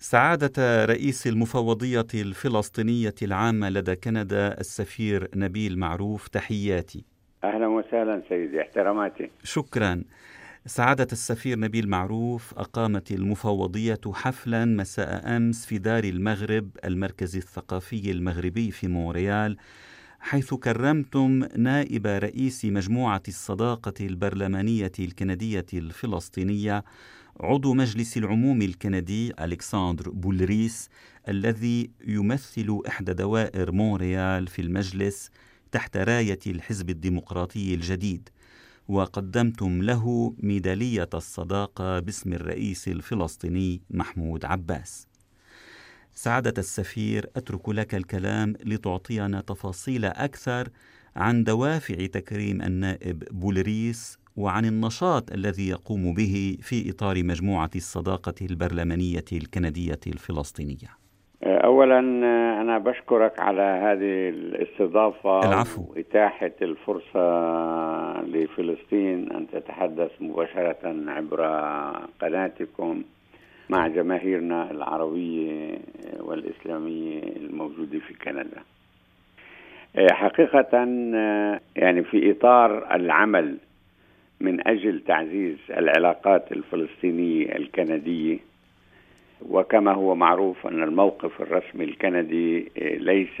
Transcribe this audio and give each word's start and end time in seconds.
سعادة 0.00 0.84
رئيس 0.84 1.26
المفوضية 1.26 2.06
الفلسطينية 2.14 3.14
العامة 3.22 3.68
لدى 3.70 3.96
كندا 3.96 4.60
السفير 4.60 5.28
نبيل 5.34 5.78
معروف 5.78 6.28
تحياتي. 6.28 7.04
أهلا 7.44 7.66
وسهلا 7.66 8.22
سيدي 8.28 8.60
احتراماتي. 8.62 9.30
شكرا. 9.44 10.02
سعادة 10.66 11.06
السفير 11.12 11.58
نبيل 11.58 11.88
معروف 11.88 12.54
أقامت 12.58 13.10
المفوضية 13.12 14.00
حفلا 14.12 14.64
مساء 14.64 15.36
أمس 15.36 15.66
في 15.66 15.78
دار 15.78 16.04
المغرب 16.04 16.70
المركز 16.84 17.36
الثقافي 17.36 18.10
المغربي 18.10 18.70
في 18.70 18.88
مونريال 18.88 19.56
حيث 20.20 20.54
كرمتم 20.54 21.44
نائب 21.56 22.06
رئيس 22.06 22.64
مجموعة 22.64 23.22
الصداقة 23.28 23.94
البرلمانية 24.00 24.92
الكندية 24.98 25.66
الفلسطينية 25.74 26.84
عضو 27.40 27.74
مجلس 27.74 28.16
العموم 28.16 28.62
الكندي 28.62 29.32
ألكسندر 29.44 30.10
بولريس 30.10 30.88
الذي 31.28 31.90
يمثل 32.06 32.80
إحدى 32.88 33.12
دوائر 33.12 33.72
مونريال 33.72 34.46
في 34.46 34.62
المجلس 34.62 35.30
تحت 35.72 35.96
راية 35.96 36.38
الحزب 36.46 36.90
الديمقراطي 36.90 37.74
الجديد 37.74 38.28
وقدمتم 38.88 39.82
له 39.82 40.34
ميدالية 40.38 41.08
الصداقة 41.14 41.98
باسم 41.98 42.32
الرئيس 42.32 42.88
الفلسطيني 42.88 43.82
محمود 43.90 44.44
عباس. 44.44 45.06
سعادة 46.14 46.54
السفير 46.58 47.30
أترك 47.36 47.68
لك 47.68 47.94
الكلام 47.94 48.54
لتعطينا 48.64 49.40
تفاصيل 49.40 50.04
أكثر 50.04 50.68
عن 51.16 51.44
دوافع 51.44 52.06
تكريم 52.06 52.62
النائب 52.62 53.24
بولريس 53.30 54.18
وعن 54.38 54.64
النشاط 54.64 55.32
الذي 55.32 55.68
يقوم 55.68 56.14
به 56.14 56.58
في 56.62 56.90
إطار 56.90 57.24
مجموعة 57.24 57.70
الصداقة 57.76 58.34
البرلمانية 58.50 59.24
الكندية 59.32 60.00
الفلسطينية. 60.06 60.90
اولا 61.42 61.98
أنا 62.60 62.78
بشكرك 62.78 63.40
على 63.40 63.62
هذه 63.62 64.28
الاستضافة 64.28 65.48
العفو. 65.48 65.82
وإتاحة 65.88 66.56
الفرصة 66.62 67.26
لفلسطين 68.22 69.32
أن 69.32 69.46
تتحدث 69.52 70.10
مباشرة 70.20 70.94
عبر 71.06 71.40
قناتكم 72.20 73.02
مع 73.70 73.88
جماهيرنا 73.88 74.70
العربية 74.70 75.78
والإسلامية 76.20 77.22
الموجودة 77.22 77.98
في 77.98 78.14
كندا. 78.24 78.62
حقيقة 80.10 80.68
يعني 81.76 82.02
في 82.04 82.30
إطار 82.30 82.94
العمل 82.94 83.58
من 84.40 84.68
أجل 84.68 85.00
تعزيز 85.06 85.56
العلاقات 85.70 86.52
الفلسطينيه 86.52 87.56
الكنديه 87.56 88.38
وكما 89.48 89.92
هو 89.92 90.14
معروف 90.14 90.66
أن 90.66 90.82
الموقف 90.82 91.40
الرسمي 91.42 91.84
الكندي 91.84 92.68
ليس 92.80 93.38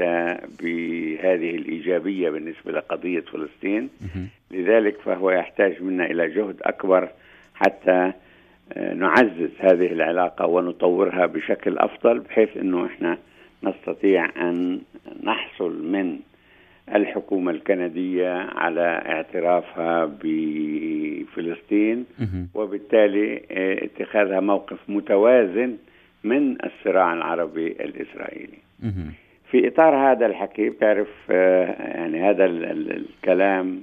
بهذه 0.62 1.50
الإيجابية 1.56 2.30
بالنسبة 2.30 2.72
لقضية 2.72 3.20
فلسطين. 3.20 3.88
لذلك 4.50 5.00
فهو 5.00 5.30
يحتاج 5.30 5.82
منا 5.82 6.06
إلى 6.06 6.28
جهد 6.28 6.56
أكبر 6.62 7.08
حتى 7.54 8.12
نعزز 8.94 9.50
هذه 9.58 9.86
العلاقة 9.92 10.46
ونطورها 10.46 11.26
بشكل 11.26 11.78
أفضل 11.78 12.18
بحيث 12.18 12.56
إنه 12.56 12.86
إحنا 12.86 13.18
نستطيع 13.62 14.24
أن 14.48 14.80
نحصل 15.22 15.82
من 15.92 16.18
الحكومة 16.94 17.50
الكندية 17.50 18.32
على 18.34 18.80
اعترافها 19.06 20.04
بفلسطين 20.22 22.04
وبالتالي 22.54 23.42
اتخاذها 23.84 24.40
موقف 24.40 24.78
متوازن 24.88 25.76
من 26.24 26.56
الصراع 26.64 27.12
العربي 27.14 27.66
الإسرائيلي. 27.66 28.58
في 29.50 29.68
إطار 29.68 29.96
هذا 30.12 30.26
الحكي 30.26 30.70
بتعرف 30.70 31.08
يعني 31.28 32.20
هذا 32.30 32.44
الكلام 32.46 33.82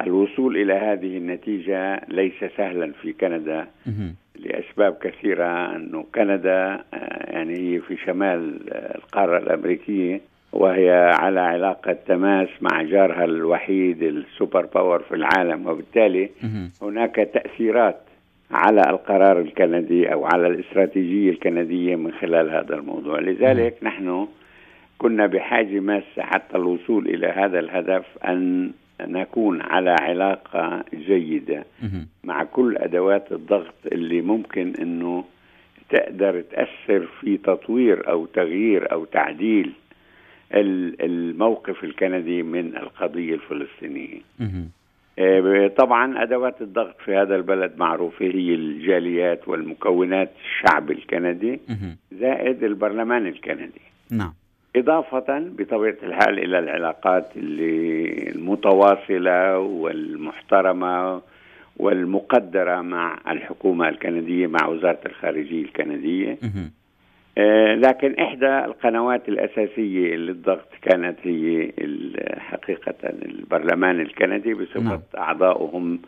الوصول 0.00 0.56
إلى 0.56 0.72
هذه 0.72 1.16
النتيجة 1.16 2.00
ليس 2.08 2.44
سهلا 2.56 2.92
في 3.02 3.12
كندا 3.12 3.66
لأسباب 4.38 4.94
كثيرة 5.02 5.76
أنه 5.76 6.04
كندا 6.14 6.84
يعني 7.34 7.56
هي 7.56 7.80
في 7.80 7.96
شمال 7.96 8.60
القارة 8.72 9.38
الأمريكية 9.38 10.20
وهي 10.52 10.90
على 11.14 11.40
علاقة 11.40 11.96
تماس 12.06 12.48
مع 12.60 12.82
جارها 12.82 13.24
الوحيد 13.24 14.02
ال 14.02 14.13
super 14.13 14.66
power 14.66 14.98
في 14.98 15.14
العالم. 15.14 15.66
وبالتالي 15.66 16.30
هناك 16.82 17.14
تأثيرات 17.16 18.00
على 18.50 18.80
القرار 18.90 19.40
الكندي 19.40 20.12
أو 20.12 20.24
على 20.24 20.46
الاستراتيجية 20.46 21.30
الكندية 21.30 21.96
من 21.96 22.12
خلال 22.12 22.50
هذا 22.50 22.74
الموضوع. 22.74 23.20
لذلك 23.20 23.74
نحن 23.82 24.28
كنا 24.98 25.26
بحاجة 25.26 25.80
ماسة 25.80 26.22
حتى 26.22 26.56
الوصول 26.56 27.06
إلى 27.08 27.26
هذا 27.26 27.58
الهدف 27.58 28.04
أن 28.24 28.70
نكون 29.00 29.60
على 29.62 29.96
علاقة 30.00 30.84
جيدة 30.94 31.64
مع 32.24 32.44
كل 32.44 32.76
أدوات 32.76 33.32
الضغط 33.32 33.74
اللي 33.92 34.22
ممكن 34.22 34.72
أنه 34.80 35.24
تقدر 35.90 36.40
تأثر 36.40 37.06
في 37.20 37.36
تطوير 37.36 38.08
أو 38.10 38.26
تغيير 38.26 38.92
أو 38.92 39.04
تعديل 39.04 39.72
الموقف 40.54 41.84
الكندي 41.84 42.42
من 42.42 42.76
القضية 42.76 43.34
الفلسطينية. 43.34 44.20
طبعا 45.76 46.22
أدوات 46.22 46.62
الضغط 46.62 46.96
في 47.04 47.14
هذا 47.16 47.36
البلد 47.36 47.72
معروفة 47.76 48.24
هي 48.24 48.54
الجاليات 48.54 49.48
والمكونات 49.48 50.30
الشعب 50.44 50.90
الكندي 50.90 51.60
زائد 52.12 52.64
البرلمان 52.64 53.26
الكندي. 53.26 53.80
نعم. 54.10 54.32
إضافة 54.76 55.38
بطبيعة 55.38 55.96
الحال 56.02 56.38
إلى 56.38 56.58
العلاقات 56.58 57.28
المتواصلة 58.36 59.58
والمحترمة 59.58 61.22
والمقدرة 61.76 62.80
مع 62.80 63.18
الحكومة 63.28 63.88
الكندية 63.88 64.46
مع 64.46 64.66
وزارة 64.66 65.00
الخارجية 65.06 65.62
الكندية. 65.62 66.38
لكن 67.74 68.14
إحدى 68.14 68.64
القنوات 68.64 69.28
الأساسية 69.28 70.16
للضغط 70.16 70.68
كانت 70.82 71.16
هي 71.22 71.72
حقيقة 72.38 72.94
البرلمان 73.04 74.00
الكندي 74.00 74.54
بصفة 74.54 74.80
نعم. 74.80 75.00
أعضائهم 75.18 75.98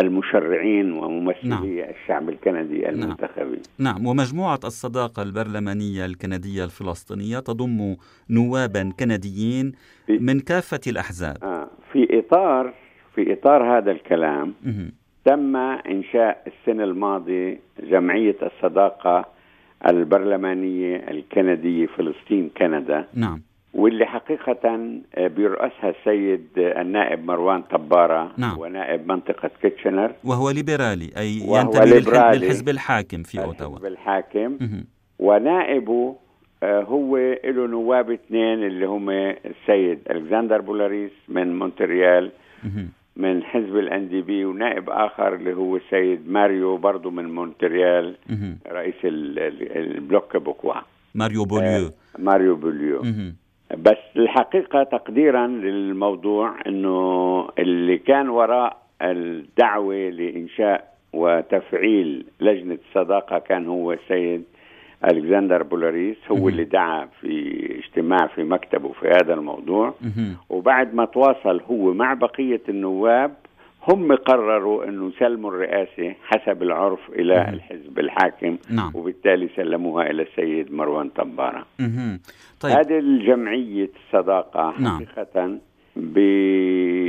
المشرعين 0.00 0.92
وممثلي 0.92 1.48
نعم. 1.48 1.64
الشعب 1.64 2.28
الكندي 2.28 2.88
المنتخبين 2.88 3.62
نعم. 3.78 3.94
نعم 3.94 4.06
ومجموعة 4.06 4.60
الصداقة 4.64 5.22
البرلمانية 5.22 6.04
الكندية 6.04 6.64
الفلسطينية 6.64 7.38
تضم 7.38 7.96
نوابا 8.30 8.92
كنديين 9.00 9.72
من 10.08 10.40
كافة 10.40 10.80
الأحزاب 10.86 11.36
آه 11.42 11.68
في 11.92 12.18
إطار 12.18 12.72
في 13.14 13.32
إطار 13.32 13.78
هذا 13.78 13.90
الكلام 13.90 14.54
مه. 14.64 14.90
تم 15.24 15.56
إنشاء 15.56 16.42
السنة 16.46 16.84
الماضية 16.84 17.58
جمعية 17.82 18.36
الصداقة 18.42 19.35
البرلمانية 19.88 20.96
الكندية 20.96 21.86
فلسطين 21.86 22.50
كندا 22.56 23.04
نعم 23.14 23.40
واللي 23.74 24.06
حقيقة 24.06 24.78
بيرأسها 25.18 25.90
السيد 25.90 26.46
النائب 26.56 27.24
مروان 27.24 27.62
طبارة 27.62 28.32
نعم. 28.36 28.58
ونائب 28.58 29.08
منطقة 29.08 29.50
كيتشنر 29.62 30.12
وهو 30.24 30.50
ليبرالي 30.50 31.10
أي 31.16 31.36
ينتمي. 31.36 31.84
للحزب 31.90 32.68
الحاكم 32.68 33.22
في 33.22 33.44
أوتاوا 33.44 33.70
الحزب 33.76 33.86
الحاكم 33.86 34.56
مه. 34.60 34.84
ونائبه 35.18 36.16
هو 36.64 37.16
له 37.44 37.66
نواب 37.66 38.10
اثنين 38.10 38.64
اللي 38.64 38.86
هم 38.86 39.10
السيد 39.10 39.98
ألكسندر 40.10 40.60
بولاريس 40.60 41.12
من 41.28 41.58
مونتريال. 41.58 42.30
من 43.16 43.42
حزب 43.42 43.76
ال 43.76 44.08
NDP 44.08 44.44
ونائب 44.44 44.90
آخر 44.90 45.34
اللي 45.34 45.54
هو 45.54 45.76
السيد 45.76 46.28
ماريو 46.30 46.76
برضه 46.76 47.10
من 47.10 47.34
مونتريال. 47.34 48.14
رئيس 48.72 48.94
ال- 49.04 49.38
ال- 49.38 49.76
ال 49.96 50.04
Bloc 50.04 50.36
Québécois 50.36 50.74
ماريو 51.14 51.44
بوليو 51.44 51.90
ماريو 52.18 52.56
بوليو. 52.56 53.02
بس 53.78 53.98
الحقيقة 54.16 54.82
تقديرا 54.82 55.46
للموضوع 55.46 56.54
إنه 56.66 57.48
اللي 57.58 57.98
كان 57.98 58.28
وراء 58.28 58.76
الدعوة 59.02 59.94
لإنشاء 60.08 60.92
وتفعيل 61.12 62.24
لجنة 62.40 62.78
الصداقة 62.88 63.38
كان 63.38 63.66
هو 63.66 63.92
السيد 63.92 64.44
ألكسندر 65.04 65.62
بولاريس 65.62 66.16
هو 66.30 66.36
مهم. 66.36 66.48
اللي 66.48 66.64
دعا 66.64 67.08
في 67.20 67.56
اجتماع 67.78 68.26
في 68.26 68.44
مكتبه 68.44 68.92
في 68.92 69.08
هذا 69.08 69.34
الموضوع 69.34 69.94
مه. 70.00 70.36
وبعد 70.50 70.94
ما 70.94 71.04
تواصل 71.04 71.60
هو 71.70 71.94
مع 71.94 72.14
بقية 72.14 72.60
النواب 72.68 73.34
هم 73.88 74.12
قرروا 74.14 74.84
أنه 74.84 75.08
يسلموا 75.16 75.50
الرئاسة 75.50 76.14
حسب 76.24 76.62
العرف 76.62 77.00
إلى 77.12 77.34
مهم. 77.34 77.54
الحزب 77.54 77.98
الحاكم 77.98 78.56
نعم 78.70 78.90
وبالتالي 78.94 79.48
سلموها 79.56 80.10
إلى 80.10 80.22
السيد 80.22 80.72
مروان 80.72 81.08
طبارة 81.08 81.66
مه. 81.78 82.18
طيب 82.60 82.72
هذه 82.72 82.98
الجمعية 82.98 83.90
الصداقة 84.06 84.74
نعم. 84.78 84.96
حقيقة 85.06 85.46
ب 85.46 85.58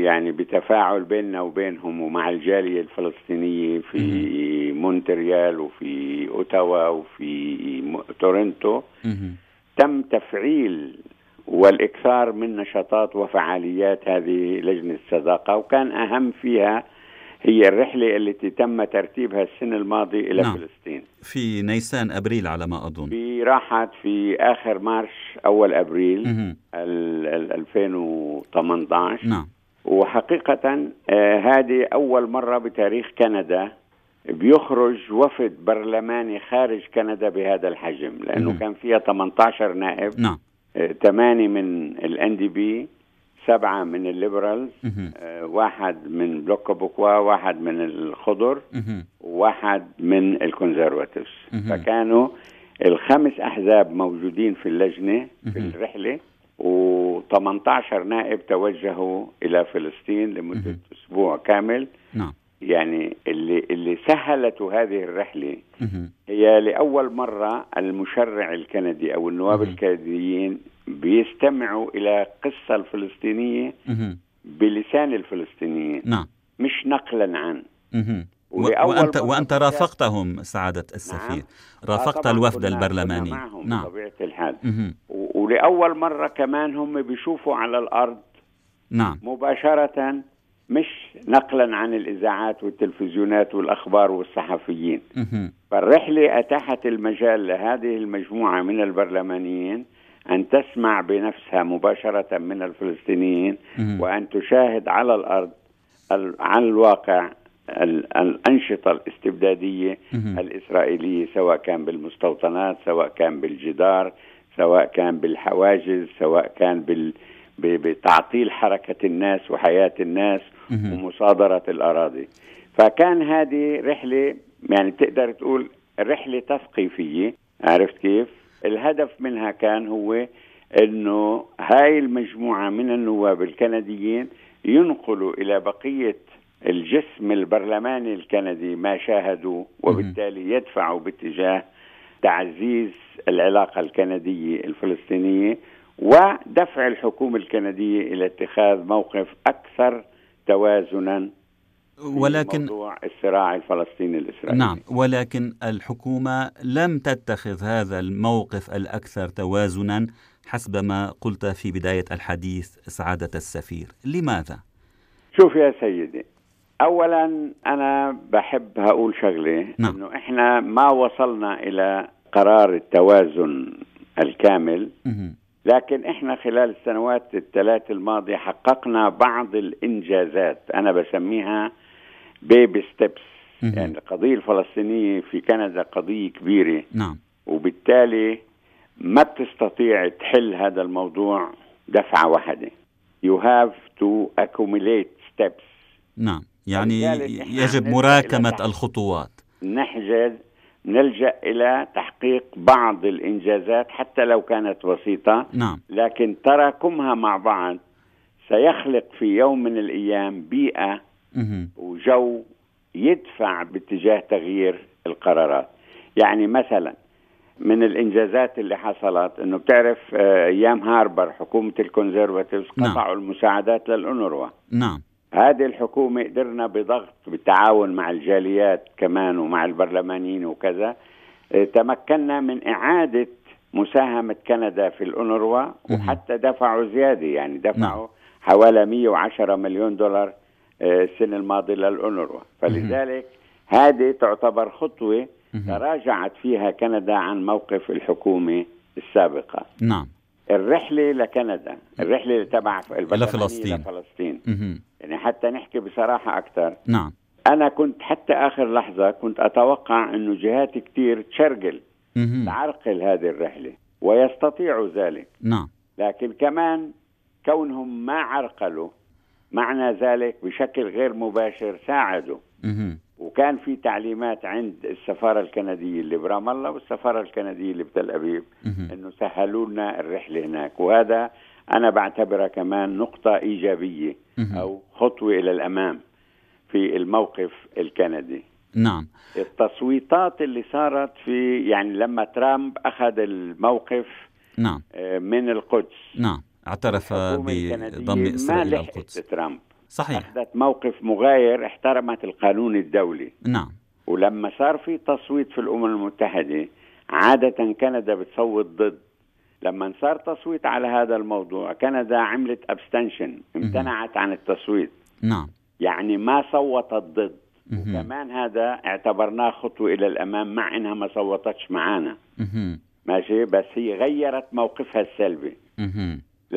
يعني 0.03 0.31
بتفاعل 0.31 1.03
بيننا 1.03 1.41
وبينهم 1.41 2.01
ومع 2.01 2.29
الجالية 2.29 2.81
الفلسطينية 2.81 3.79
في 3.91 4.71
مونتريال 4.71 5.59
وفي 5.59 6.27
أوتاوا 6.29 6.87
وفي 6.87 7.57
تورنتو. 8.19 8.81
تم 9.77 10.01
تفعيل 10.01 10.95
والإكثار 11.47 12.31
من 12.31 12.55
نشاطات 12.55 13.15
وفعاليات 13.15 14.07
هذه 14.09 14.59
لجنة 14.59 14.97
الصداقة 15.05 15.55
وكان 15.57 15.91
أهم 15.91 16.31
فيها 16.41 16.83
هي 17.47 17.67
الرحلة 17.67 18.17
التي 18.17 18.49
تم 18.49 18.83
ترتيبها 18.83 19.43
السنة 19.43 19.77
الماضية 19.77 20.19
إلى 20.31 20.41
نعم. 20.41 20.57
فلسطين. 20.57 21.03
في 21.21 21.61
نيسان 21.61 22.11
أبريل 22.11 22.47
على 22.47 22.67
ما 22.67 22.87
أظن. 22.87 23.09
في 23.09 23.43
راحت 23.43 23.89
في 24.01 24.35
آخر 24.39 24.79
March 24.79 25.37
أول 25.45 25.73
أبريل 25.73 26.27
ال 26.75 27.53
2018 27.53 29.27
نعم. 29.27 29.47
وحقيقة 29.85 30.89
آه 31.09 31.39
هذه 31.39 31.87
أول 31.93 32.29
مرة 32.29 32.57
بتاريخ 32.57 33.07
كندا 33.17 33.71
بيخرج 34.29 35.11
وفد 35.11 35.65
برلماني 35.65 36.39
خارج 36.39 36.81
كندا 36.95 37.29
بهذا 37.29 37.67
الحجم 37.67 38.13
لأنه 38.23 38.51
مم. 38.51 38.57
كان 38.59 38.73
فيها 38.73 38.99
18 38.99 39.73
نائب. 39.73 40.19
نعم. 40.19 40.39
ثمانية 41.03 41.45
آه 41.45 41.47
من 41.47 41.87
ال 41.97 42.37
NDP 42.37 42.87
سبعة 43.47 43.83
من 43.83 44.07
ال 44.07 44.14
Liberals 44.14 44.69
آه 45.17 45.45
واحد 45.45 46.07
من 46.11 46.41
Bloc 46.41 46.71
Québécois 46.71 47.17
واحد 47.17 47.61
من 47.61 47.81
الخضر 47.81 48.61
وواحد 49.21 49.87
من 49.99 50.41
الكونزرفاتيفز. 50.41 51.31
فكانوا 51.69 52.27
الخمس 52.85 53.39
أحزاب 53.39 53.91
موجودين 53.95 54.53
في 54.53 54.69
اللجنة 54.69 55.27
في 55.53 55.59
الرحلة 55.59 56.19
و18 56.59 57.93
نائب 57.93 58.45
توجهوا 58.47 59.25
إلى 59.43 59.65
فلسطين 59.65 60.33
لمدة 60.33 60.77
أسبوع 60.93 61.37
كامل. 61.37 61.87
نعم. 62.13 62.33
يعني 62.61 63.17
اللي 63.27 63.63
اللي 63.71 63.97
سهلته 64.07 64.81
هذه 64.81 65.03
الرحلة 65.03 65.55
هي 66.27 66.59
لأول 66.61 67.13
مرة 67.13 67.65
المشرع 67.77 68.53
الكندي 68.53 69.15
أو 69.15 69.29
النواب 69.29 69.61
الكنديين 69.61 70.59
بيستمعوا 70.87 71.89
إلى 71.95 72.27
قصة 72.43 72.75
الفلسطينية 72.75 73.73
بلسان 74.45 75.13
الفلسطينيين 75.13 76.01
نعم. 76.05 76.27
مش 76.59 76.71
نقلا 76.85 77.37
عن. 77.37 77.63
وأنت, 78.51 79.17
وأنت 79.17 79.53
رافقتهم 79.53 80.43
سعادة 80.43 80.85
السفير. 80.95 81.35
نعم. 81.35 81.89
رافقت 81.89 82.27
الوفد 82.27 82.65
البرلماني. 82.65 83.31
معهم 83.31 83.69
نعم. 83.69 83.83
بطبيعة 83.83 84.11
الحال. 84.21 84.55
ولأول 85.09 85.97
مرة 85.97 86.27
كمان 86.27 86.75
هم 86.75 87.01
بيشوفوا 87.01 87.55
على 87.55 87.79
الأرض 87.79 88.17
نعم. 88.91 89.19
مباشرة 89.23 90.15
مش 90.69 90.85
نقلا 91.27 91.75
عن 91.75 91.93
الإذاعات 91.93 92.63
والتلفزيونات 92.63 93.55
والأخبار 93.55 94.11
والصحفيين. 94.11 95.01
فالرحلة 95.71 96.39
أتاحت 96.39 96.85
المجال 96.85 97.47
لهذه 97.47 97.97
المجموعة 97.97 98.61
من 98.61 98.81
البرلمانيين 98.81 99.85
أن 100.31 100.49
تسمع 100.49 101.01
بنفسها 101.01 101.63
مباشرة 101.63 102.37
من 102.37 102.61
الفلسطينيين 102.61 103.57
وأن 103.99 104.29
تشاهد 104.29 104.87
على 104.87 105.15
الأرض 105.15 105.51
عن 106.39 106.63
الواقع 106.63 107.31
الأنشطة 108.15 108.91
الاستبدادية 108.91 109.97
الإسرائيلية 110.13 111.27
سواء 111.33 111.57
كان 111.57 111.85
بالمستوطنات 111.85 112.77
سواء 112.85 113.07
كان 113.07 113.41
بالجدار 113.41 114.13
سواء 114.57 114.85
كان 114.85 115.17
بالحواجز 115.17 116.07
سواء 116.19 116.51
كان 116.55 116.81
بال 116.81 117.13
بتعطيل 117.59 118.51
حركة 118.51 119.05
الناس 119.05 119.51
وحياة 119.51 119.93
الناس 119.99 120.41
ومصادرة 120.71 121.63
الأراضي. 121.67 122.27
فكان 122.77 123.21
هذه 123.21 123.81
رحلة 123.85 124.35
يعني 124.69 124.91
تقدر 124.91 125.31
تقول 125.31 125.69
رحلة 125.99 126.39
تثقيفية. 126.39 127.33
عرفت 127.63 127.97
كيف؟ 127.97 128.27
الهدف 128.65 129.09
منها 129.21 129.51
كان 129.51 129.87
هو 129.87 130.27
إنه 130.81 131.45
هاي 131.59 131.99
المجموعة 131.99 132.69
من 132.69 132.91
النواب 132.91 133.41
الكنديين 133.41 134.27
ينقلوا 134.65 135.33
إلى 135.33 135.59
بقية 135.59 136.15
الجسم 136.67 137.31
البرلماني 137.31 138.13
الكندي 138.13 138.75
ما 138.75 138.97
شاهدوا 138.97 139.63
وبالتالي 139.83 140.51
يدفعوا 140.51 140.99
باتجاه 140.99 141.63
تعزيز 142.21 142.89
العلاقة 143.27 143.81
الكندية 143.81 144.59
الفلسطينية 144.63 145.57
ودفع 145.99 146.87
الحكومة 146.87 147.37
الكندية 147.37 148.01
إلى 148.13 148.25
اتخاذ 148.25 148.83
موقف 148.87 149.27
أكثر 149.47 150.03
توازنا 150.47 151.29
ولكن 152.05 152.61
موضوع 152.61 152.97
الصراع 153.03 153.55
الفلسطيني 153.55 154.17
الإسرائيلي 154.17 154.57
نعم 154.57 154.79
ولكن 154.91 155.53
الحكومة 155.63 156.51
لم 156.63 156.99
تتخذ 156.99 157.63
هذا 157.63 157.99
الموقف 157.99 158.75
الأكثر 158.75 159.27
توازنا 159.29 160.07
حسب 160.47 160.85
ما 160.85 161.13
قلت 161.21 161.45
في 161.45 161.71
بداية 161.71 162.05
الحديث 162.11 162.67
سعادة 162.67 163.29
السفير 163.35 163.87
لماذا؟ 164.05 164.59
شوف 165.39 165.55
يا 165.55 165.73
سيدي 165.79 166.25
أولا 166.81 167.51
أنا 167.65 168.17
بحب 168.29 168.71
هقول 168.77 169.15
شغلة 169.21 169.67
نعم. 169.79 169.95
أنه 169.95 170.15
إحنا 170.15 170.59
ما 170.59 170.91
وصلنا 170.91 171.59
إلى 171.63 172.07
قرار 172.33 172.75
التوازن 172.75 173.73
الكامل 174.19 174.89
مه. 175.05 175.33
لكن 175.65 176.05
إحنا 176.05 176.35
خلال 176.35 176.75
السنوات 176.79 177.23
الثلاث 177.33 177.91
الماضية 177.91 178.35
حققنا 178.35 179.09
بعض 179.09 179.55
الإنجازات 179.55 180.61
أنا 180.73 180.91
بسميها 180.91 181.71
بيبي 182.41 182.85
ستيبس 182.93 183.21
يعني 183.63 183.97
القضية 183.97 184.33
الفلسطينية 184.33 185.21
في 185.21 185.41
كندا 185.41 185.81
قضية 185.81 186.29
كبيرة. 186.29 186.83
نعم. 186.93 187.17
وبالتالي 187.45 188.39
ما 188.97 189.23
بتستطيع 189.23 190.07
تحل 190.07 190.53
هذا 190.53 190.81
الموضوع 190.81 191.49
دفعة 191.87 192.27
واحدة. 192.27 192.69
You 193.25 193.39
have 193.39 193.73
to 193.99 194.29
accumulate 194.43 195.09
steps. 195.31 195.63
نعم. 196.17 196.41
يعني 196.67 197.01
يجب 197.55 197.87
مراكمة 197.87 198.55
الخطوات. 198.59 199.31
نحجز 199.63 200.31
نلجأ 200.85 201.33
إلى 201.43 201.87
تحقيق 201.95 202.43
بعض 202.55 203.05
الإنجازات 203.05 203.89
حتى 203.89 204.25
لو 204.25 204.41
كانت 204.41 204.85
بسيطة. 204.85 205.45
نعم. 205.53 205.79
لكن 205.89 206.35
تراكمها 206.45 207.15
مع 207.15 207.37
بعض 207.37 207.77
سيخلق 208.47 209.05
في 209.19 209.25
يوم 209.25 209.63
من 209.63 209.77
الأيام 209.77 210.41
بيئة 210.41 210.93
مه. 210.93 211.06
وجو 211.77 212.41
يدفع 212.95 213.63
باتجاه 213.63 214.19
تغيير 214.29 214.85
القرارات. 215.07 215.67
يعني 216.15 216.47
مثلا 216.47 216.93
من 217.59 217.83
الإنجازات 217.83 218.59
اللي 218.59 218.77
حصلت 218.77 219.39
إنه 219.39 219.57
بتعرف 219.57 220.15
أيام 220.15 220.83
هاربر 220.83 221.31
حكومة 221.31 221.73
الكونزرفاتيفز 221.79 222.67
قطعوا 222.67 223.15
نعم. 223.15 223.23
المساعدات 223.23 223.89
للأونروا. 223.89 224.47
نعم. 224.71 225.01
هذه 225.33 225.65
الحكومة 225.65 226.23
قدرنا 226.23 226.67
بضغط 226.67 227.13
بالتعاون 227.27 227.89
مع 227.95 228.09
الجاليات 228.09 228.89
كمان 228.97 229.37
ومع 229.37 229.65
البرلمانيين 229.65 230.45
وكذا 230.45 230.95
تمكنا 231.73 232.39
من 232.39 232.67
إعادة 232.67 233.27
مساهمة 233.73 234.35
كندا 234.47 234.89
في 234.89 235.03
الأونروا 235.03 235.65
وحتى 235.91 236.37
دفعوا 236.37 236.85
زيادة 236.85 237.25
يعني 237.27 237.57
دفعوا 237.57 238.07
نعم. 238.07 238.07
حوالي 238.41 238.85
110 238.85 239.55
مليون 239.55 239.95
دولار 239.95 240.33
السنة 240.81 241.37
الماضية 241.37 241.73
للأونروا. 241.73 242.41
فلذلك 242.61 243.25
هذه 243.67 244.11
تعتبر 244.11 244.69
خطوة 244.69 245.27
تراجعت 245.67 246.31
فيها 246.41 246.71
كندا 246.71 247.13
عن 247.13 247.45
موقف 247.45 247.91
الحكومة 247.91 248.65
السابقة. 248.97 249.65
نعم. 249.81 250.07
الرحلة 250.51 251.11
لكندا 251.11 251.77
الرحلة 251.99 252.43
تبع 252.43 252.79
لفلسطين. 252.99 253.75
لفلسطين. 253.75 254.41
يعني 255.01 255.17
حتى 255.17 255.47
نحكي 255.47 255.79
بصراحة 255.79 256.37
أكثر. 256.37 256.75
نعم. 256.87 257.11
أنا 257.47 257.69
كنت 257.69 258.01
حتى 258.01 258.33
آخر 258.33 258.73
لحظة 258.73 259.11
كنت 259.11 259.39
أتوقع 259.39 260.09
أنه 260.15 260.35
جهات 260.35 260.77
كتير 260.77 261.21
تشرقل. 261.21 261.81
تعرقل 262.45 263.01
هذه 263.01 263.29
الرحلة 263.29 263.73
ويستطيعوا 264.01 264.87
ذلك. 264.87 265.27
نعم. 265.41 265.69
لكن 265.97 266.33
كمان 266.33 266.91
كونهم 267.45 268.05
ما 268.05 268.13
عرقلوا 268.13 268.89
معنى 269.51 269.91
ذلك 269.91 270.35
بشكل 270.43 270.83
غير 270.87 271.13
مباشر 271.13 271.79
ساعدوا. 271.87 272.37
وكان 273.17 273.57
في 273.57 273.75
تعليمات 273.75 274.45
عند 274.45 274.73
السفارة 274.85 275.39
الكندية 275.39 276.01
اللي 276.01 276.17
برام 276.17 276.49
الله 276.49 276.71
والسفارة 276.71 277.21
الكندية 277.21 277.71
اللي 277.71 277.83
بتل 277.83 278.11
أبيب. 278.11 278.43
إنه 278.93 279.11
سهلوا 279.19 279.65
لنا 279.65 279.99
الرحلة 279.99 280.45
هناك. 280.45 280.79
وهذا 280.79 281.31
أنا 281.73 281.89
بعتبرها 281.89 282.47
كمان 282.47 282.97
نقطة 282.97 283.37
إيجابية. 283.37 284.15
أو 284.57 284.81
خطوة 284.93 285.33
إلى 285.33 285.51
الأمام 285.51 285.99
في 286.71 286.97
الموقف 286.97 287.51
الكندي. 287.77 288.43
نعم. 288.75 289.07
التصويتات 289.37 290.41
اللي 290.41 290.63
صارت 290.71 291.13
في 291.25 291.69
يعني 291.69 291.93
لما 291.93 292.23
ترامب 292.23 292.77
أخذ 292.85 293.19
الموقف 293.19 294.05
نعم. 294.57 294.81
آه، 294.93 295.19
من 295.19 295.49
القدس. 295.49 296.19
نعم. 296.19 296.41
اعترف 296.67 297.13
بضم 297.13 298.19
ما 298.19 298.35
إسرائيل 298.35 298.71
لحقت 298.71 298.97
القدس. 298.97 299.13
ترامب 299.13 299.59
صحيح. 299.89 300.17
أخذت 300.17 300.55
موقف 300.55 300.93
مغاير 301.01 301.65
احترمت 301.65 302.23
القانون 302.23 302.75
الدولي. 302.75 303.31
نعم. 303.47 303.71
ولما 304.07 304.51
صار 304.57 304.77
في 304.77 304.97
تصويت 304.97 305.51
في 305.51 305.61
الأمم 305.61 305.85
المتحدة 305.85 306.67
عادة 307.09 307.73
كندا 307.79 308.15
بتصوت 308.15 308.65
ضد. 308.65 308.99
لما 309.63 309.93
صار 310.01 310.17
تصويت 310.17 310.65
على 310.65 310.87
هذا 310.87 311.15
الموضوع 311.15 311.73
كندا 311.73 312.17
عملت 312.17 312.59
ابستنشن 312.69 313.41
امتنعت 313.55 314.17
عن 314.17 314.33
التصويت. 314.33 314.91
نعم. 315.21 315.47
يعني 315.79 316.17
ما 316.17 316.43
صوتت 316.51 316.93
ضد. 316.93 317.35
مهم. 317.69 317.95
وكمان 317.95 318.31
هذا 318.31 318.81
اعتبرناه 318.85 319.51
خطوة 319.51 319.93
إلى 319.93 320.07
الأمام 320.07 320.55
مع 320.55 320.77
إنها 320.77 320.93
ما 320.93 321.07
صوتتش 321.07 321.71
معانا. 321.71 322.17
ماشي؟ 323.05 323.45
بس 323.45 323.65
هي 323.73 323.95
غيرت 323.95 324.45
موقفها 324.51 325.01
السلبي. 325.01 325.57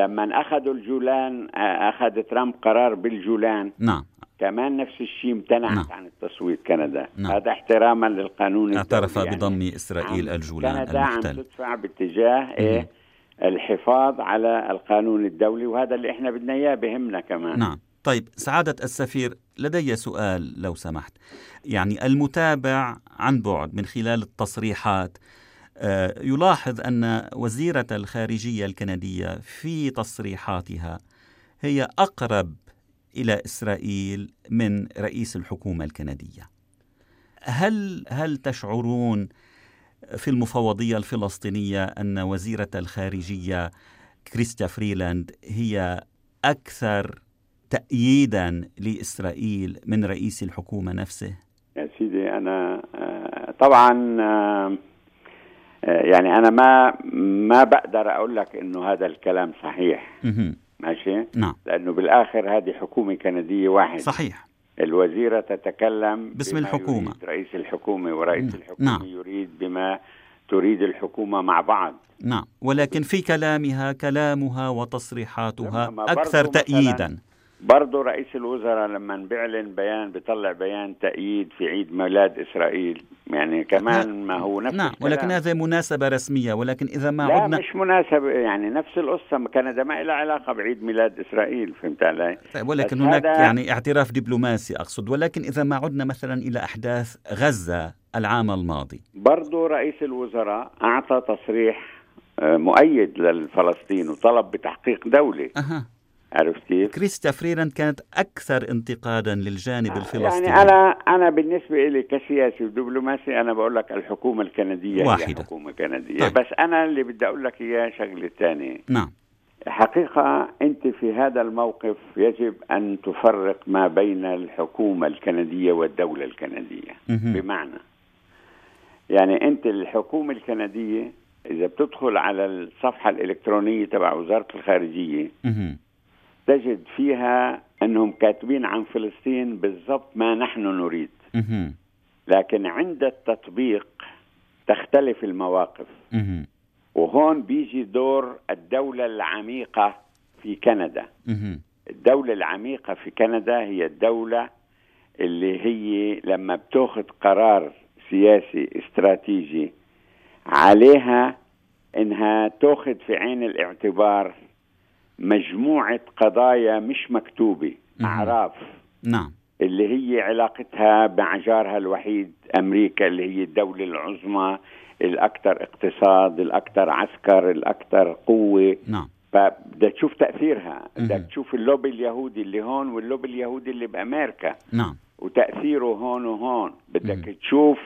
لما 0.00 0.40
أخذوا 0.40 0.74
الجولان 0.74 1.48
آه، 1.54 1.88
أخذ 1.88 2.22
ترامب 2.22 2.54
قرار 2.62 2.94
بالجولان. 2.94 3.72
نعم. 3.78 4.04
كمان 4.38 4.76
نفس 4.76 5.00
الشيء 5.00 5.32
امتنعت 5.32 5.72
نعم. 5.74 5.86
عن 5.90 6.06
التصويت 6.06 6.60
كندا. 6.66 7.08
نعم. 7.16 7.32
هذا 7.32 7.50
احتراما 7.50 8.06
للقانون 8.06 8.76
اعترف 8.76 9.18
الدولي 9.18 9.36
بضم 9.36 9.52
يعني 9.62 9.76
إسرائيل 9.76 10.28
عم- 10.28 10.34
الجولان 10.34 10.84
كندا 10.84 10.98
عم 11.00 11.12
المحتل. 11.18 11.36
تدفع 11.44 11.74
باتجاه 11.74 12.54
إيه 12.58 12.88
الحفاظ 13.42 14.20
على 14.20 14.70
القانون 14.70 15.26
الدولي 15.26 15.66
وهذا 15.66 15.94
اللي 15.94 16.10
إحنا 16.10 16.30
بدنا 16.30 16.52
إياه 16.52 16.74
بهمنا 16.74 17.20
كمان. 17.20 17.58
نعم. 17.58 17.78
طيب 18.04 18.28
سعادة 18.36 18.76
السفير 18.84 19.34
لدي 19.58 19.96
سؤال 19.96 20.62
لو 20.62 20.74
سمحت. 20.74 21.12
يعني 21.64 22.06
المتابع 22.06 22.96
عن 23.18 23.42
بعد 23.42 23.74
من 23.74 23.84
خلال 23.84 24.22
التصريحات 24.22 25.18
يلاحظ 26.20 26.80
أن 26.80 27.28
وزيرة 27.34 27.86
الخارجية 27.92 28.66
الكندية 28.66 29.38
في 29.38 29.90
تصريحاتها 29.90 30.98
هي 31.60 31.88
أقرب 31.98 32.54
إلى 33.16 33.42
إسرائيل 33.44 34.32
من 34.50 34.86
رئيس 34.98 35.36
الحكومة 35.36 35.84
الكندية. 35.84 36.50
هل 37.42 38.04
هل 38.08 38.36
تشعرون 38.36 39.28
في 40.16 40.28
المفوضية 40.28 40.96
الفلسطينية 40.96 41.84
أن 41.84 42.18
وزيرة 42.18 42.68
الخارجية 42.74 43.70
كريستيا 44.32 44.66
فريلاند 44.66 45.30
هي 45.44 46.00
أكثر 46.44 47.22
تأييدا 47.70 48.68
لإسرائيل 48.78 49.78
من 49.86 50.04
رئيس 50.04 50.42
الحكومة 50.42 50.92
نفسه؟ 50.92 51.34
يا 51.76 51.88
سيدي 51.98 52.30
أنا 52.30 52.82
آه، 52.94 53.54
طبعا 53.60 54.20
آه، 54.20 54.66
آه، 54.66 54.78
يعني 55.82 56.38
أنا 56.38 56.50
ما 56.50 56.94
ما 57.48 57.64
بقدر 57.64 58.10
أقول 58.10 58.36
لك 58.36 58.56
إنه 58.56 58.92
هذا 58.92 59.06
الكلام 59.06 59.52
صحيح. 59.62 60.18
ماشي 60.80 61.26
نعم 61.36 61.54
لأنه 61.66 61.92
بالآخر 61.92 62.56
هذه 62.56 62.72
حكومة 62.72 63.14
كندية 63.14 63.68
واحدة 63.68 63.98
صحيح 63.98 64.46
الوزيرة 64.80 65.40
تتكلم 65.40 66.32
باسم. 66.34 66.56
يريد 66.56 67.24
رئيس 67.24 67.46
الحكومة 67.54 68.14
ورئيس 68.14 68.44
نعم. 68.44 68.54
الحكومة 68.54 68.98
نعم. 68.98 69.06
يريد 69.06 69.50
بما 69.60 69.98
تريد 70.48 70.82
الحكومة 70.82 71.42
مع 71.42 71.60
بعض 71.60 71.94
نعم 72.24 72.44
ولكن 72.60 73.02
في 73.02 73.22
كلامها 73.22 73.92
كلامها 73.92 74.68
وتصريحاتها 74.68 75.90
مثلاً 75.90 76.42
تأييدا 76.42 77.18
برضه 77.62 78.02
رئيس 78.02 78.26
الوزراء 78.34 78.88
لما 78.88 79.16
بيعلن 79.16 79.74
بيان 79.74 80.10
بيطلع 80.10 80.52
بيان 80.52 80.98
تأييد 80.98 81.48
في 81.58 81.66
عيد 81.68 81.92
ميلاد 81.92 82.38
إسرائيل. 82.38 83.02
يعني 83.26 83.64
كمان 83.64 84.26
ما 84.26 84.38
هو 84.38 84.60
نفس 84.60 84.74
نعم. 84.74 84.92
ولكن 85.00 85.30
هذه 85.30 85.54
مناسبة 85.54 86.08
رسمية 86.08 86.52
ولكن 86.52 86.86
إذا 86.86 87.10
ما 87.10 87.22
لا 87.26 87.34
عدنا 87.34 87.58
مش 87.58 87.76
مناسب 87.76 88.24
يعني 88.24 88.70
نفس 88.70 88.98
القصة 88.98 89.44
كندا 89.54 89.84
ما 89.84 90.02
لها 90.02 90.14
علاقة 90.14 90.52
بعيد 90.52 90.82
ميلاد 90.84 91.20
إسرائيل 91.20 91.74
فهمت 91.82 92.02
علي؟ 92.02 92.38
طيب 92.54 92.68
ولكن 92.68 93.00
هناك 93.00 93.26
هذا- 93.26 93.40
يعني 93.42 93.72
اعتراف 93.72 94.12
دبلوماسي 94.12 94.76
أقصد. 94.76 95.08
ولكن 95.08 95.40
إذا 95.40 95.62
ما 95.64 95.76
عدنا 95.76 96.04
مثلا 96.04 96.34
إلى 96.34 96.58
أحداث 96.58 97.16
غزة 97.32 97.92
العام 98.16 98.50
الماضي. 98.50 99.00
برضه 99.14 99.66
رئيس 99.66 99.94
الوزراء 100.02 100.70
أعطى 100.82 101.22
تصريح 101.28 102.00
آه، 102.40 102.56
مؤيد 102.56 103.18
للفلسطين 103.18 104.08
وطلب 104.08 104.50
بتحقيق 104.50 105.08
دولي 105.08 105.50
أها. 105.56 105.86
عرفت 106.32 106.62
كيف؟ 106.68 106.94
كريستا 106.94 107.30
فريلاند 107.30 107.72
كانت 107.72 108.00
أكثر 108.14 108.70
انتقادا 108.70 109.34
للجانب 109.34 109.96
الفلسطيني 109.96 110.46
يعني 110.46 110.62
أنا 110.62 110.90
أنا 111.08 111.30
بالنسبة 111.30 111.88
لي 111.88 112.02
كسياسي 112.02 112.64
ودبلوماسي 112.64 113.40
أنا 113.40 113.52
بقول 113.52 113.74
لك 113.74 113.92
الحكومة 113.92 114.42
الكندية 114.42 115.04
واحدة. 115.06 115.26
هي 115.26 115.34
حكومة 115.34 115.72
كندية 115.72 116.18
طيب. 116.18 116.34
بس 116.34 116.46
أنا 116.58 116.84
اللي 116.84 117.02
بدي 117.02 117.26
أقول 117.26 117.44
لك 117.44 117.60
إياه 117.60 117.90
شغلة 117.98 118.30
ثانية 118.38 118.76
نعم 118.88 119.12
حقيقة 119.66 120.48
أنت 120.62 120.86
في 120.86 121.12
هذا 121.12 121.40
الموقف 121.40 121.96
يجب 122.16 122.54
أن 122.70 122.98
تفرق 123.02 123.60
ما 123.66 123.88
بين 123.88 124.24
الحكومة 124.24 125.06
الكندية 125.06 125.72
والدولة 125.72 126.24
الكندية 126.24 126.92
مهم. 127.08 127.32
بمعنى 127.32 127.78
يعني 129.10 129.48
أنت 129.48 129.66
الحكومة 129.66 130.32
الكندية 130.32 131.12
إذا 131.50 131.66
بتدخل 131.66 132.16
على 132.16 132.46
الصفحة 132.46 133.10
الإلكترونية 133.10 133.84
تبع 133.84 134.12
وزارة 134.12 134.46
الخارجية 134.54 135.30
مهم. 135.44 135.78
تجد 136.50 136.82
فيها 136.96 137.62
أنهم 137.82 138.12
كاتبين 138.12 138.64
عن 138.64 138.84
فلسطين 138.84 139.56
بالضبط 139.56 140.16
ما 140.16 140.34
نحن 140.34 140.60
نريد. 140.60 141.08
لكن 142.28 142.66
عند 142.66 143.04
التطبيق 143.04 143.86
تختلف 144.66 145.24
المواقف. 145.24 145.86
وهون 146.94 147.42
بيجي 147.42 147.82
دور 147.82 148.38
الدولة 148.50 149.06
العميقة 149.06 149.96
في 150.42 150.56
كندا. 150.56 151.06
الدولة 151.90 152.32
العميقة 152.32 152.94
في 152.94 153.10
كندا 153.10 153.58
هي 153.60 153.86
الدولة 153.86 154.48
اللي 155.20 155.60
هي 155.64 156.20
لما 156.24 156.56
بتاخذ 156.56 157.02
قرار 157.20 157.72
سياسي 158.10 158.68
استراتيجي 158.76 159.72
عليها 160.46 161.36
إنها 161.96 162.48
تاخذ 162.48 162.94
في 162.94 163.16
عين 163.16 163.42
الاعتبار 163.42 164.34
مجموعة 165.20 166.00
قضايا 166.16 166.80
مش 166.80 167.10
مكتوبة. 167.10 167.74
أعراف. 168.04 168.52
نعم. 169.04 169.32
اللي 169.60 169.88
هي 169.88 170.20
علاقتها 170.20 171.14
مع 171.18 171.36
جارها 171.36 171.76
الوحيد 171.78 172.32
أمريكا 172.58 173.06
اللي 173.06 173.36
هي 173.36 173.42
الدولة 173.42 173.84
العظمى 173.84 174.58
الأكثر 175.02 175.62
اقتصاد 175.62 176.40
الأكثر 176.40 176.90
عسكر 176.90 177.50
الأكثر 177.50 178.12
قوة. 178.26 178.76
نعم. 178.88 179.08
فبدك 179.32 179.92
تشوف 179.92 180.14
تأثيرها. 180.14 180.88
بدك. 180.96 181.26
تشوف 181.28 181.54
اللوبي 181.54 181.88
اليهودي 181.88 182.42
اللي 182.42 182.62
هون 182.62 182.88
واللوبي 182.88 183.28
اليهودي 183.28 183.70
اللي 183.70 183.86
بأمريكا. 183.86 184.56
نعم. 184.72 184.96
وتأثيره 185.18 185.84
هون 185.84 186.24
وهون. 186.24 186.72
بدك 186.88 187.28
مهم. 187.28 187.34
تشوف 187.34 187.78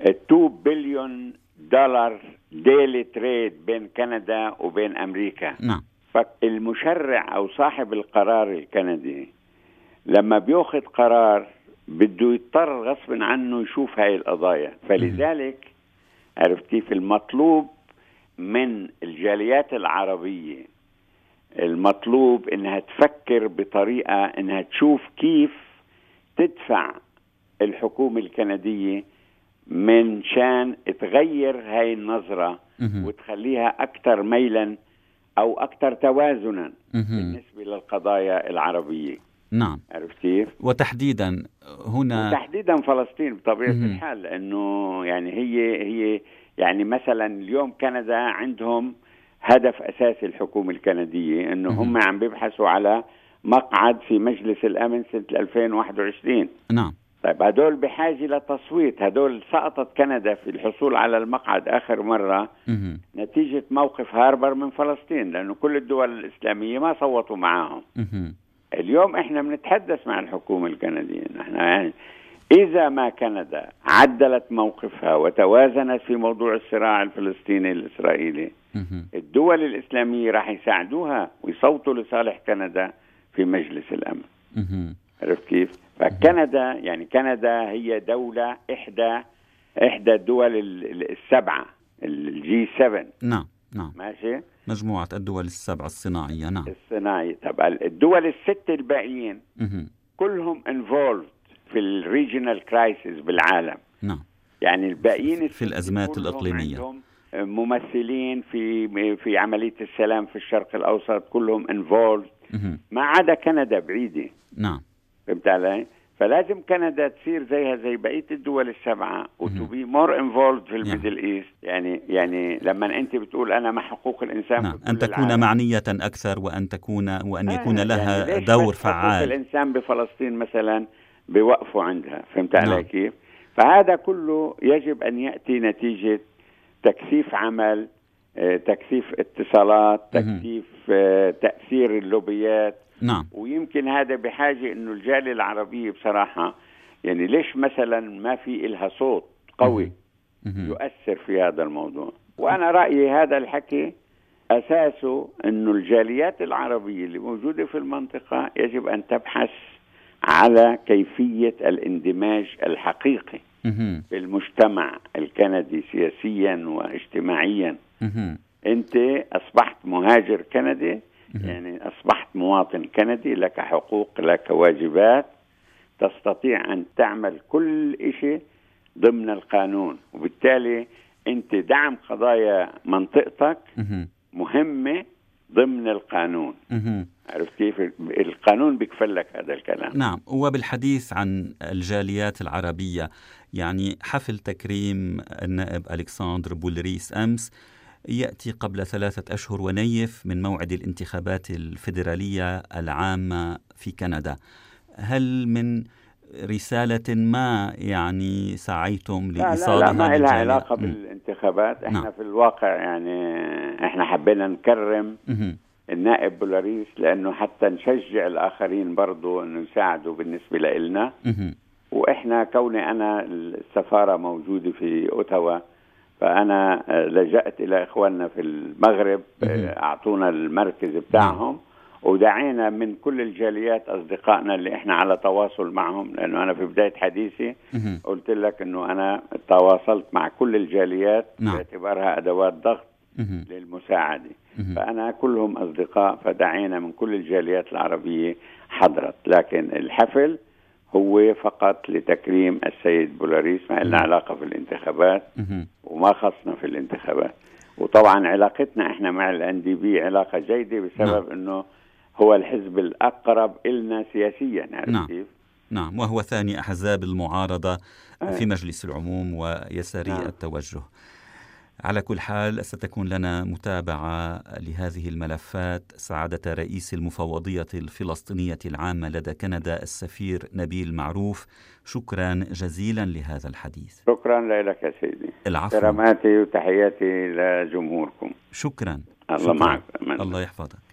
2 0.00 0.48
بليون 0.48 1.32
دولار 1.58 2.20
ديلي 2.52 3.04
تريد 3.04 3.66
بين 3.66 3.88
كندا 3.96 4.54
وبين 4.60 4.96
أمريكا. 4.96 5.54
نعم. 5.60 5.82
فالمشرع 6.22 7.36
أو 7.36 7.48
صاحب 7.48 7.92
القرار 7.92 8.52
الكندي 8.52 9.28
لما 10.06 10.38
بياخذ 10.38 10.80
قرار 10.80 11.46
بده 11.88 12.32
يضطر 12.32 12.90
غصب 12.90 13.22
عنه 13.22 13.62
يشوف 13.62 13.98
هاي 13.98 14.16
القضايا 14.16 14.72
فلذلك 14.88 15.66
عرفت 16.38 16.66
كيف 16.66 16.92
المطلوب 16.92 17.68
من 18.38 18.88
الجاليات 19.02 19.72
العربية 19.72 20.64
المطلوب 21.58 22.48
إنها 22.48 22.80
تفكر 22.80 23.46
بطريقة 23.46 24.24
إنها 24.24 24.62
تشوف 24.62 25.00
كيف 25.16 25.50
تدفع 26.36 26.94
الحكومة 27.62 28.20
الكندية 28.20 29.04
من 29.66 30.22
شان 30.22 30.76
تغير 31.00 31.60
هاي 31.60 31.92
النظرة. 31.92 32.58
وتخليها 33.06 33.74
أكثر 33.82 34.22
ميلا 34.22 34.76
أو 35.38 35.60
أكثر 35.60 35.94
توازنا 35.94 36.72
مهم. 36.94 37.04
بالنسبة 37.08 37.64
للقضايا 37.64 38.50
العربية 38.50 39.16
نعم 39.52 39.80
عرفت 39.92 40.18
كيف؟ 40.18 40.48
وتحديدا 40.60 41.44
هنا 41.86 42.28
وتحديدا 42.28 42.76
فلسطين 42.76 43.34
بطبيعة 43.34 43.72
مهم. 43.72 43.84
الحال 43.84 44.22
لأنه 44.22 45.04
يعني 45.06 45.32
هي 45.32 45.82
هي 45.82 46.20
يعني 46.58 46.84
مثلا 46.84 47.26
اليوم 47.26 47.72
كندا 47.80 48.16
عندهم 48.16 48.94
هدف 49.42 49.82
أساسي 49.82 50.26
الحكومة 50.26 50.70
الكندية 50.70 51.52
أنه 51.52 51.68
مهم. 51.68 51.78
هم 51.78 52.02
عم 52.08 52.18
بيبحثوا 52.18 52.68
على 52.68 53.04
مقعد 53.44 54.00
في 54.08 54.18
مجلس 54.18 54.64
الأمن 54.64 55.04
سنة 55.12 55.24
2021 55.30 56.48
نعم 56.72 56.92
طيب 57.24 57.42
هدول 57.42 57.76
بحاجة 57.76 58.26
لتصويت. 58.26 59.02
هدول 59.02 59.42
سقطت 59.52 59.96
كندا 59.96 60.34
في 60.34 60.50
الحصول 60.50 60.96
على 60.96 61.18
المقعد 61.18 61.68
آخر 61.68 62.02
مرة. 62.02 62.48
مهم. 62.68 63.00
نتيجة 63.16 63.64
موقف 63.70 64.14
هاربر 64.14 64.54
من 64.54 64.70
فلسطين 64.70 65.30
لأنه 65.30 65.54
كل 65.54 65.76
الدول 65.76 66.18
الإسلامية 66.18 66.78
ما 66.78 66.94
صوتوا 67.00 67.36
معاهم. 67.36 67.82
اليوم 68.74 69.16
إحنا 69.16 69.42
بنتحدث 69.42 70.06
مع 70.06 70.20
الحكومة 70.20 70.66
الكندية. 70.66 71.24
نحن 71.36 71.54
يعني 71.54 71.92
إذا 72.52 72.88
ما 72.88 73.08
كندا 73.08 73.68
عدلت 73.84 74.44
موقفها 74.50 75.14
وتوازنت 75.14 76.02
في 76.02 76.16
موضوع 76.16 76.54
الصراع 76.54 77.02
الفلسطيني 77.02 77.72
الإسرائيلي 77.72 78.50
الدول 79.14 79.64
الإسلامية 79.64 80.30
راح 80.30 80.48
يساعدوها 80.48 81.30
ويصوتوا 81.42 81.94
لصالح 81.94 82.40
كندا 82.46 82.92
في 83.32 83.44
مجلس 83.44 83.92
الأمن. 83.92 84.22
عرفت 85.22 85.44
كيف؟ 85.48 85.70
فكندا 85.98 86.72
يعني 86.72 87.04
كندا 87.04 87.70
هي 87.70 88.00
دولة 88.00 88.56
إحدى 88.72 89.22
إحدى 89.82 90.14
الدول 90.14 90.56
السبعة 91.10 91.66
ال 92.02 92.68
G7 92.78 93.06
نعم 93.22 93.46
نعم. 93.74 93.92
ماشي؟ 93.96 94.40
مجموعة 94.68 95.08
الدول 95.12 95.44
السبعة 95.44 95.86
الصناعية 95.86 96.48
نعم. 96.48 96.64
الصناعية. 96.68 97.36
طبعا 97.42 97.78
الدول 97.82 98.26
الست 98.26 98.70
الباقيين 98.70 99.40
كلهم 100.16 100.62
involved 100.68 101.26
في 101.72 101.78
ال 101.78 101.88
regional 101.88 102.64
crisis 102.64 103.20
بالعالم. 103.20 103.76
نعم. 104.02 104.24
يعني 104.60 104.86
الباقيين 104.86 105.48
في 105.48 105.64
الأزمات 105.64 106.18
الإقليمية. 106.18 106.94
ممثلين 107.34 108.42
في 108.52 108.88
في 109.16 109.38
عملية 109.38 109.74
السلام 109.80 110.26
في 110.26 110.36
الشرق 110.36 110.74
الأوسط 110.74 111.28
كلهم 111.30 111.70
involved 111.70 112.26
ما 112.90 113.02
عدا 113.02 113.34
كندا 113.34 113.78
بعيدة. 113.78 114.30
نعم. 114.56 114.80
فهمت 115.28 115.48
علي؟ 115.48 115.86
فلازم 116.20 116.62
كندا 116.68 117.08
تصير 117.08 117.46
زيها 117.50 117.76
زي 117.76 117.96
بقية 117.96 118.24
الدول 118.30 118.68
السبعة 118.68 119.26
و 119.38 119.47
to 119.47 119.64
be 119.64 119.84
more 119.84 120.18
involved 120.18 120.64
في 120.64 120.76
ال 120.76 120.82
Middle 120.82 121.18
East 121.18 121.48
يعني 121.62 122.00
يعني 122.08 122.58
لما 122.62 122.98
أنت 122.98 123.16
بتقول 123.16 123.52
أنا 123.52 123.70
مع 123.70 123.82
حقوق 123.82 124.22
الإنسان 124.22 124.62
نعم 124.62 124.78
أن 124.88 124.98
تكون 124.98 125.24
العالم. 125.24 125.40
معنية 125.40 125.82
أكثر 125.88 126.38
وأن 126.38 126.68
تكون 126.68 127.08
وأن 127.24 127.50
يكون 127.50 127.78
آه 127.78 127.84
لها 127.84 128.28
يعني 128.28 128.44
دور 128.44 128.74
فعال 128.74 129.12
حقوق 129.12 129.22
الإنسان 129.22 129.72
بفلسطين 129.72 130.32
مثلا 130.32 130.86
بوقفوا 131.28 131.82
عندها 131.82 132.22
فهمت 132.34 132.54
نعم. 132.54 132.72
علي 132.72 132.82
كيف؟ 132.82 133.12
فهذا 133.56 133.96
كله 133.96 134.54
يجب 134.62 135.02
أن 135.02 135.18
يأتي 135.18 135.60
نتيجة 135.60 136.20
تكثيف 136.82 137.34
عمل 137.34 137.88
آه، 138.38 138.56
تكثيف 138.56 139.04
اتصالات 139.18 140.00
تكثيف 140.12 140.64
آه، 140.90 141.30
تأثير 141.30 141.98
اللوبيات 141.98 142.74
نعم. 143.02 143.26
ويمكن 143.32 143.88
هذا 143.88 144.16
بحاجة 144.16 144.72
إنه 144.72 144.92
الجالية 144.92 145.32
العربية 145.32 145.90
بصراحة 145.90 146.54
يعني 147.04 147.26
ليش 147.26 147.56
مثلا 147.56 148.00
ما 148.00 148.36
في 148.36 148.66
إلها 148.66 148.88
صوت 148.88 149.24
قوي 149.58 149.92
يؤثر 150.46 151.16
في 151.26 151.42
هذا 151.42 151.62
الموضوع؟ 151.62 152.12
وأنا 152.38 152.70
رأيي 152.70 153.10
هذا 153.10 153.36
الحكي 153.36 153.92
أساسه 154.50 155.28
إنه 155.44 155.70
الجاليات 155.70 156.42
العربية 156.42 157.04
اللي 157.04 157.18
موجودة 157.18 157.66
في 157.66 157.78
المنطقة 157.78 158.50
يجب 158.56 158.86
أن 158.88 159.06
تبحث 159.06 159.50
على 160.22 160.78
كيفية 160.86 161.54
الاندماج 161.60 162.46
الحقيقي 162.66 163.40
في 164.08 164.16
المجتمع 164.18 164.98
الكندي 165.16 165.84
سياسيا 165.92 166.64
واجتماعيا. 166.66 167.76
أنت 168.66 168.96
أصبحت 169.32 169.76
مهاجر 169.84 170.42
كندي 170.52 171.00
يعني 171.34 171.78
أصبحت 171.82 172.28
مواطن 172.34 172.84
كندي 172.84 173.34
لك 173.34 173.60
حقوق 173.60 174.20
لك 174.20 174.50
واجبات 174.50 175.26
تستطيع 175.98 176.72
أن 176.72 176.84
تعمل 176.96 177.40
كل 177.48 177.96
شيء 178.20 178.42
ضمن 178.98 179.30
القانون. 179.30 179.98
وبالتالي 180.12 180.86
أنت 181.26 181.54
دعم 181.54 181.96
قضايا 182.08 182.72
منطقتك 182.84 183.58
مهمة 184.32 185.04
ضمن 185.52 185.88
القانون. 185.88 186.54
عرفت 187.28 187.54
كيف؟ 187.58 187.80
القانون 188.00 188.78
بيكفل 188.78 189.14
لك 189.14 189.26
هذا 189.34 189.54
الكلام. 189.54 189.92
نعم. 189.94 190.20
وبالحديث 190.26 191.12
عن 191.12 191.54
الجاليات 191.62 192.40
العربية 192.40 193.10
يعني 193.52 193.98
حفل 194.02 194.38
تكريم 194.38 195.20
النائب 195.42 195.86
ألكسندر 195.90 196.54
بولريس 196.54 197.16
أمس 197.16 197.50
يأتي 198.08 198.50
قبل 198.50 198.86
ثلاثة 198.86 199.34
أشهر 199.34 199.62
ونيف 199.62 200.22
من 200.26 200.42
موعد 200.42 200.72
الانتخابات 200.72 201.50
الفيدرالية 201.50 202.58
العامة 202.58 203.58
في 203.76 203.90
كندا 203.90 204.36
هل 204.96 205.48
من 205.48 205.84
رسالة 206.44 207.14
ما 207.14 207.72
يعني 207.78 208.56
سعيتم 208.56 209.30
لإيصالها 209.30 209.92
لا, 209.92 209.98
لا, 209.98 210.02
لا 210.02 210.08
ما 210.08 210.18
لها 210.18 210.30
علاقة 210.30 210.76
م. 210.76 210.80
بالانتخابات 210.80 211.84
إحنا 211.84 212.00
نعم. 212.00 212.12
في 212.12 212.22
الواقع 212.22 212.68
يعني 212.68 213.34
إحنا 213.86 214.04
حبينا 214.04 214.48
نكرم 214.48 215.16
م. 215.28 215.52
النائب 215.90 216.38
بولاريس 216.38 216.86
لأنه 216.98 217.32
حتى 217.32 217.66
نشجع 217.66 218.26
الآخرين 218.26 218.94
برضو 218.94 219.42
إنه 219.42 219.60
يساعدوا 219.60 220.14
بالنسبة 220.14 220.58
لنا 220.58 221.12
وإحنا 221.92 222.44
كوني 222.44 222.90
أنا 222.90 223.24
السفارة 223.24 224.16
موجودة 224.16 224.70
في 224.70 225.12
أوتاوا 225.12 225.58
فأنا 226.20 226.82
آه، 226.88 227.06
لجأت 227.06 227.60
إلى 227.60 227.82
إخواننا 227.82 228.28
في 228.28 228.40
المغرب 228.40 229.20
آه، 229.42 229.82
أعطونا 229.82 230.28
المركز 230.28 230.96
بتاعهم 230.96 231.58
ودعينا 232.02 232.70
من 232.70 232.94
كل 233.02 233.20
الجاليات 233.20 233.88
أصدقائنا 233.88 234.54
اللي 234.54 234.74
إحنا 234.74 234.94
على 234.94 235.16
تواصل 235.16 235.70
معهم 235.70 236.14
لأنه 236.14 236.42
أنا 236.42 236.54
في 236.54 236.64
بداية 236.64 236.92
حديثي 236.96 237.54
قلت 238.04 238.30
لك 238.30 238.62
إنه 238.62 238.92
أنا 238.92 239.22
تواصلت 239.48 240.04
مع 240.12 240.28
كل 240.28 240.56
الجاليات 240.56 241.26
نعم. 241.40 241.54
باعتبارها 241.54 242.18
أدوات 242.18 242.52
ضغط 242.52 242.84
للمساعدة. 243.50 244.30
فأنا 244.76 245.10
كلهم 245.10 245.56
أصدقاء 245.56 246.16
فدعينا 246.24 246.80
من 246.80 246.92
كل 246.92 247.14
الجاليات 247.14 247.72
العربية 247.72 248.36
حضرت 248.68 249.14
لكن 249.26 249.68
الحفل 249.72 250.38
هو 250.96 251.34
فقط 251.34 251.88
لتكريم 251.88 252.60
السيد 252.66 253.18
بولاريس 253.18 253.60
ما 253.70 253.80
لنا 253.80 253.98
علاقة 253.98 254.34
في 254.34 254.44
الانتخابات 254.44 255.22
وما 255.84 256.12
خصنا 256.12 256.54
في 256.60 256.66
الانتخابات 256.66 257.34
وطبعا 257.78 258.26
علاقتنا 258.26 258.90
إحنا 258.90 259.10
مع 259.10 259.30
الان 259.30 259.62
دي 259.62 259.74
بي 259.74 260.00
علاقة 260.00 260.38
جيدة 260.38 260.80
بسبب 260.80 261.28
نعم. 261.28 261.32
إنه 261.32 261.64
هو 262.16 262.34
الحزب 262.34 262.78
الأقرب 262.78 263.56
إلنا 263.66 264.04
سياسيا 264.12 264.68
نعم. 264.86 265.06
كيف؟ 265.06 265.26
نعم 265.70 265.98
وهو 265.98 266.22
ثاني 266.22 266.60
أحزاب 266.60 267.04
المعارضة 267.04 267.78
في 268.38 268.46
مجلس 268.46 268.84
العموم 268.84 269.34
ويساري 269.34 270.10
نعم. 270.10 270.26
التوجه 270.26 270.80
على 271.84 272.02
كل 272.02 272.20
حال 272.20 272.64
ستكون 272.64 273.08
لنا 273.08 273.44
متابعة 273.44 274.42
لهذه 274.60 275.08
الملفات. 275.08 275.92
سعادة 275.96 276.54
رئيس 276.54 276.94
المفوضية 276.94 277.66
الفلسطينية 277.74 278.58
العامة 278.66 279.08
لدى 279.08 279.34
كندا 279.34 279.82
السفير 279.82 280.48
نبيل 280.52 280.94
معروف. 280.94 281.46
شكرا 281.84 282.34
جزيلا 282.34 283.04
لهذا 283.04 283.48
الحديث. 283.48 284.00
شكرا 284.06 284.62
لك 284.62 284.82
يا 284.82 284.92
سيدي. 285.00 285.32
العفو. 285.46 285.80
كراماتي 285.80 286.38
وتحياتي 286.38 287.28
لجمهوركم. 287.28 288.30
شكرا. 288.52 289.00
الله 289.30 289.52
معك 289.52 289.82
الله. 290.20 290.42
يحفظك. 290.42 290.87